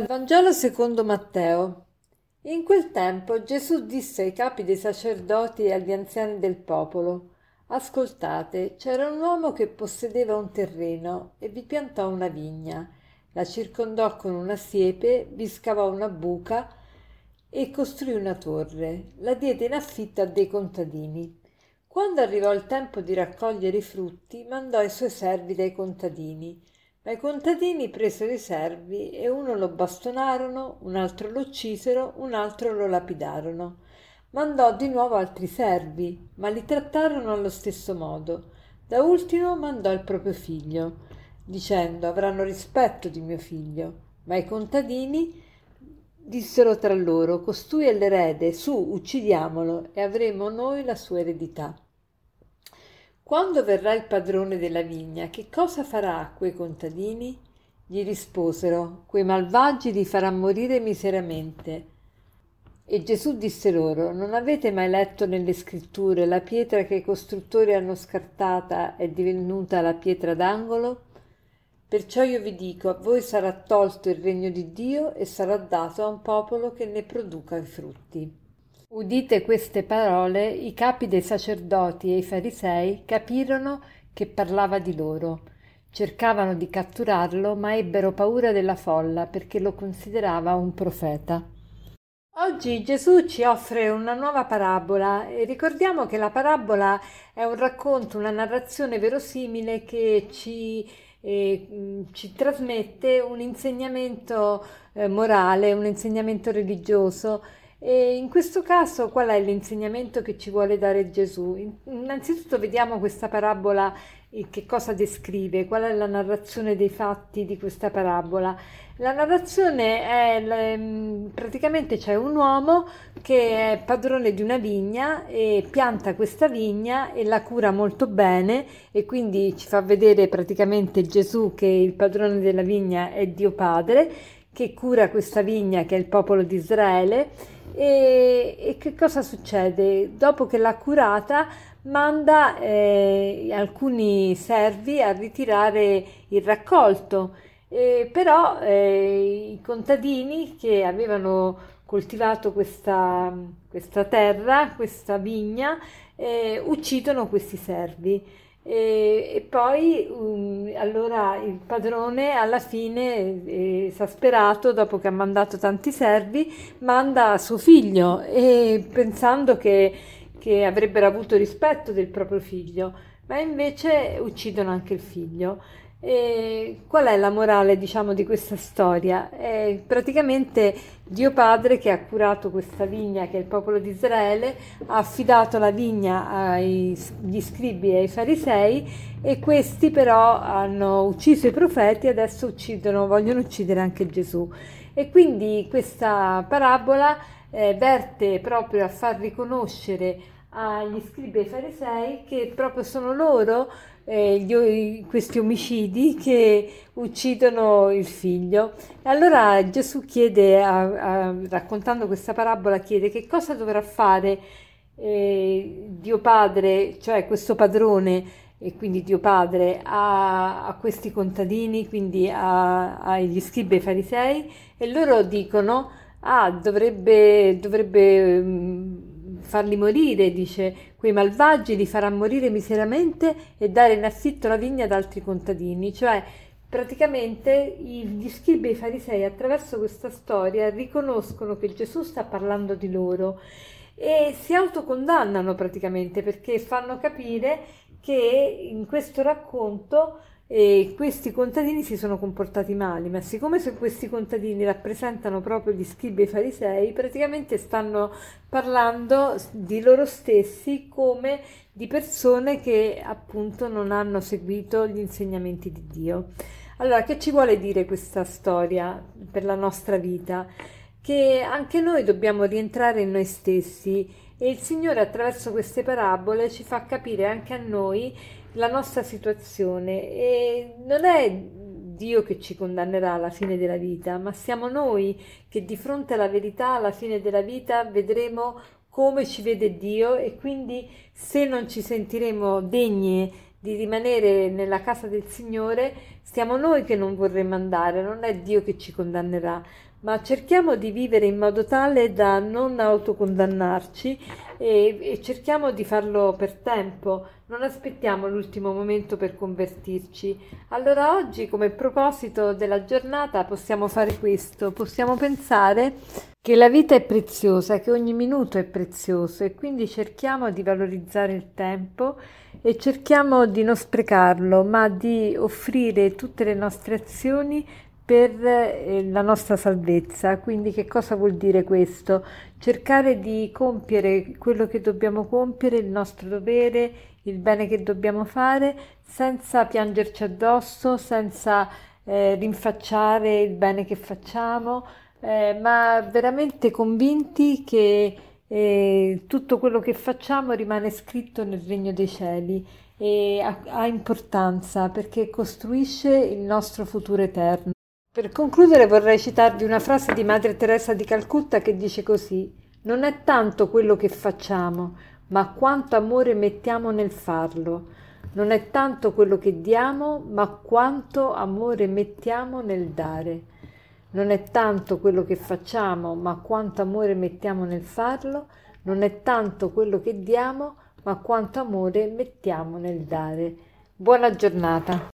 [0.00, 1.84] Dal Vangelo secondo Matteo.
[2.44, 7.32] In quel tempo Gesù disse ai capi dei sacerdoti e agli anziani del popolo:
[7.66, 12.90] Ascoltate, c'era un uomo che possedeva un terreno e vi piantò una vigna,
[13.32, 16.74] la circondò con una siepe, vi scavò una buca
[17.50, 19.12] e costruì una torre.
[19.18, 21.38] La diede in affitto a dei contadini.
[21.86, 26.68] Quando arrivò il tempo di raccogliere i frutti, mandò i suoi servi dai contadini
[27.02, 32.34] ma i contadini presero i servi e uno lo bastonarono, un altro lo uccisero, un
[32.34, 33.78] altro lo lapidarono.
[34.32, 38.50] Mandò di nuovo altri servi, ma li trattarono allo stesso modo.
[38.86, 41.06] Da ultimo mandò il proprio figlio,
[41.42, 44.08] dicendo avranno rispetto di mio figlio.
[44.24, 45.42] Ma i contadini
[46.14, 51.74] dissero tra loro costui è l'erede, su, uccidiamolo e avremo noi la sua eredità.
[53.30, 57.38] Quando verrà il padrone della vigna, che cosa farà a quei contadini?
[57.86, 61.86] Gli risposero, quei malvagi li farà morire miseramente.
[62.84, 67.72] E Gesù disse loro, non avete mai letto nelle scritture la pietra che i costruttori
[67.72, 71.02] hanno scartata è divenuta la pietra d'angolo?
[71.86, 76.02] Perciò io vi dico, a voi sarà tolto il regno di Dio e sarà dato
[76.02, 78.39] a un popolo che ne produca i frutti.
[78.92, 83.80] Udite queste parole, i capi dei sacerdoti e i farisei capirono
[84.12, 85.42] che parlava di loro.
[85.92, 91.40] Cercavano di catturarlo, ma ebbero paura della folla perché lo considerava un profeta.
[92.38, 97.00] Oggi Gesù ci offre una nuova parabola e ricordiamo che la parabola
[97.32, 100.84] è un racconto, una narrazione verosimile che ci,
[101.20, 107.40] eh, ci trasmette un insegnamento eh, morale, un insegnamento religioso
[107.82, 111.78] e in questo caso qual è l'insegnamento che ci vuole dare Gesù?
[111.84, 113.94] Innanzitutto vediamo questa parabola
[114.50, 118.54] che cosa descrive, qual è la narrazione dei fatti di questa parabola.
[118.96, 120.78] La narrazione è
[121.32, 122.86] praticamente c'è un uomo
[123.22, 128.66] che è padrone di una vigna e pianta questa vigna e la cura molto bene
[128.92, 134.12] e quindi ci fa vedere praticamente Gesù che il padrone della vigna è Dio Padre
[134.52, 137.30] che cura questa vigna che è il popolo di Israele
[137.72, 140.16] e, e che cosa succede?
[140.16, 141.48] Dopo che l'ha curata,
[141.82, 147.34] manda eh, alcuni servi a ritirare il raccolto.
[147.68, 151.56] Eh, però eh, i contadini che avevano
[151.86, 153.32] coltivato questa,
[153.68, 155.78] questa terra, questa vigna,
[156.16, 158.22] eh, uccidono questi servi.
[158.62, 165.58] E, e poi um, allora il padrone alla fine, eh, esasperato, dopo che ha mandato
[165.58, 169.92] tanti servi, manda suo figlio e pensando che,
[170.38, 172.92] che avrebbero avuto rispetto del proprio figlio,
[173.26, 175.62] ma invece uccidono anche il figlio.
[176.02, 179.28] E qual è la morale, diciamo, di questa storia?
[179.28, 180.74] È praticamente
[181.04, 184.56] Dio Padre che ha curato questa vigna, che è il popolo di Israele,
[184.86, 186.96] ha affidato la vigna agli
[187.42, 188.90] scribi e ai farisei
[189.20, 194.50] e questi però hanno ucciso i profeti e adesso uccidono, vogliono uccidere anche Gesù.
[194.94, 197.18] E quindi questa parabola
[197.50, 200.18] eh, verte proprio a far riconoscere
[200.50, 203.70] agli scribi e ai farisei che proprio sono loro
[204.04, 208.72] eh, gli, questi omicidi che uccidono il figlio.
[209.02, 214.38] Allora Gesù chiede, a, a, raccontando questa parabola, chiede che cosa dovrà fare
[214.96, 222.28] eh, Dio Padre, cioè questo padrone e quindi Dio Padre a, a questi contadini, quindi
[222.30, 225.90] agli scribi e ai farisei, e loro dicono,
[226.20, 229.09] ah, dovrebbe, dovrebbe mm,
[229.50, 234.84] farli morire, dice, quei malvagi li farà morire miseramente e dare in affitto la vigna
[234.84, 236.22] ad altri contadini, cioè
[236.68, 242.90] praticamente gli scribi e i farisei attraverso questa storia riconoscono che Gesù sta parlando di
[242.92, 243.40] loro
[243.96, 247.58] e si autocondannano praticamente perché fanno capire
[248.00, 250.20] che in questo racconto
[250.52, 256.22] e questi contadini si sono comportati male, ma siccome questi contadini rappresentano proprio gli scribi
[256.22, 258.10] e i farisei, praticamente stanno
[258.48, 265.86] parlando di loro stessi come di persone che appunto non hanno seguito gli insegnamenti di
[265.86, 266.30] Dio.
[266.78, 269.00] Allora, che ci vuole dire questa storia
[269.30, 270.48] per la nostra vita?
[271.00, 274.12] Che anche noi dobbiamo rientrare in noi stessi
[274.42, 278.16] e il Signore attraverso queste parabole ci fa capire anche a noi
[278.52, 280.08] la nostra situazione.
[280.08, 285.66] E non è Dio che ci condannerà alla fine della vita, ma siamo noi che
[285.66, 288.58] di fronte alla verità alla fine della vita vedremo
[288.88, 295.06] come ci vede Dio e quindi se non ci sentiremo degni di rimanere nella casa
[295.06, 299.62] del Signore, siamo noi che non vorremmo andare, non è Dio che ci condannerà,
[300.00, 304.18] ma cerchiamo di vivere in modo tale da non autocondannarci
[304.56, 310.38] e, e, cerchiamo di farlo per tempo, non aspettiamo l'ultimo momento per convertirci.
[310.68, 315.94] Allora oggi come proposito della giornata possiamo fare questo, possiamo pensare
[316.42, 321.34] che la vita è preziosa, che ogni minuto è prezioso e quindi cerchiamo di valorizzare
[321.34, 322.16] il tempo
[322.62, 327.66] e cerchiamo di non sprecarlo, ma di offrire tutte le nostre azioni
[328.10, 330.38] per eh, la nostra salvezza.
[330.38, 332.24] Quindi che cosa vuol dire questo?
[332.58, 336.92] Cercare di compiere quello che dobbiamo compiere, il nostro dovere,
[337.22, 341.68] il bene che dobbiamo fare, senza piangerci addosso, senza
[342.02, 344.84] eh, rinfacciare il bene che facciamo,
[345.20, 348.16] eh, ma veramente convinti che
[348.48, 352.66] eh, tutto quello che facciamo rimane scritto nel regno dei cieli
[352.96, 357.70] e ha, ha importanza perché costruisce il nostro futuro eterno.
[358.12, 362.52] Per concludere vorrei citarvi una frase di Madre Teresa di Calcutta che dice così:
[362.82, 364.96] Non è tanto quello che facciamo,
[365.28, 367.86] ma quanto amore mettiamo nel farlo.
[368.32, 373.42] Non è tanto quello che diamo, ma quanto amore mettiamo nel dare.
[374.10, 378.48] Non è tanto quello che facciamo, ma quanto amore mettiamo nel farlo.
[378.82, 380.74] Non è tanto quello che diamo,
[381.04, 383.54] ma quanto amore mettiamo nel dare.
[383.94, 385.10] Buona giornata.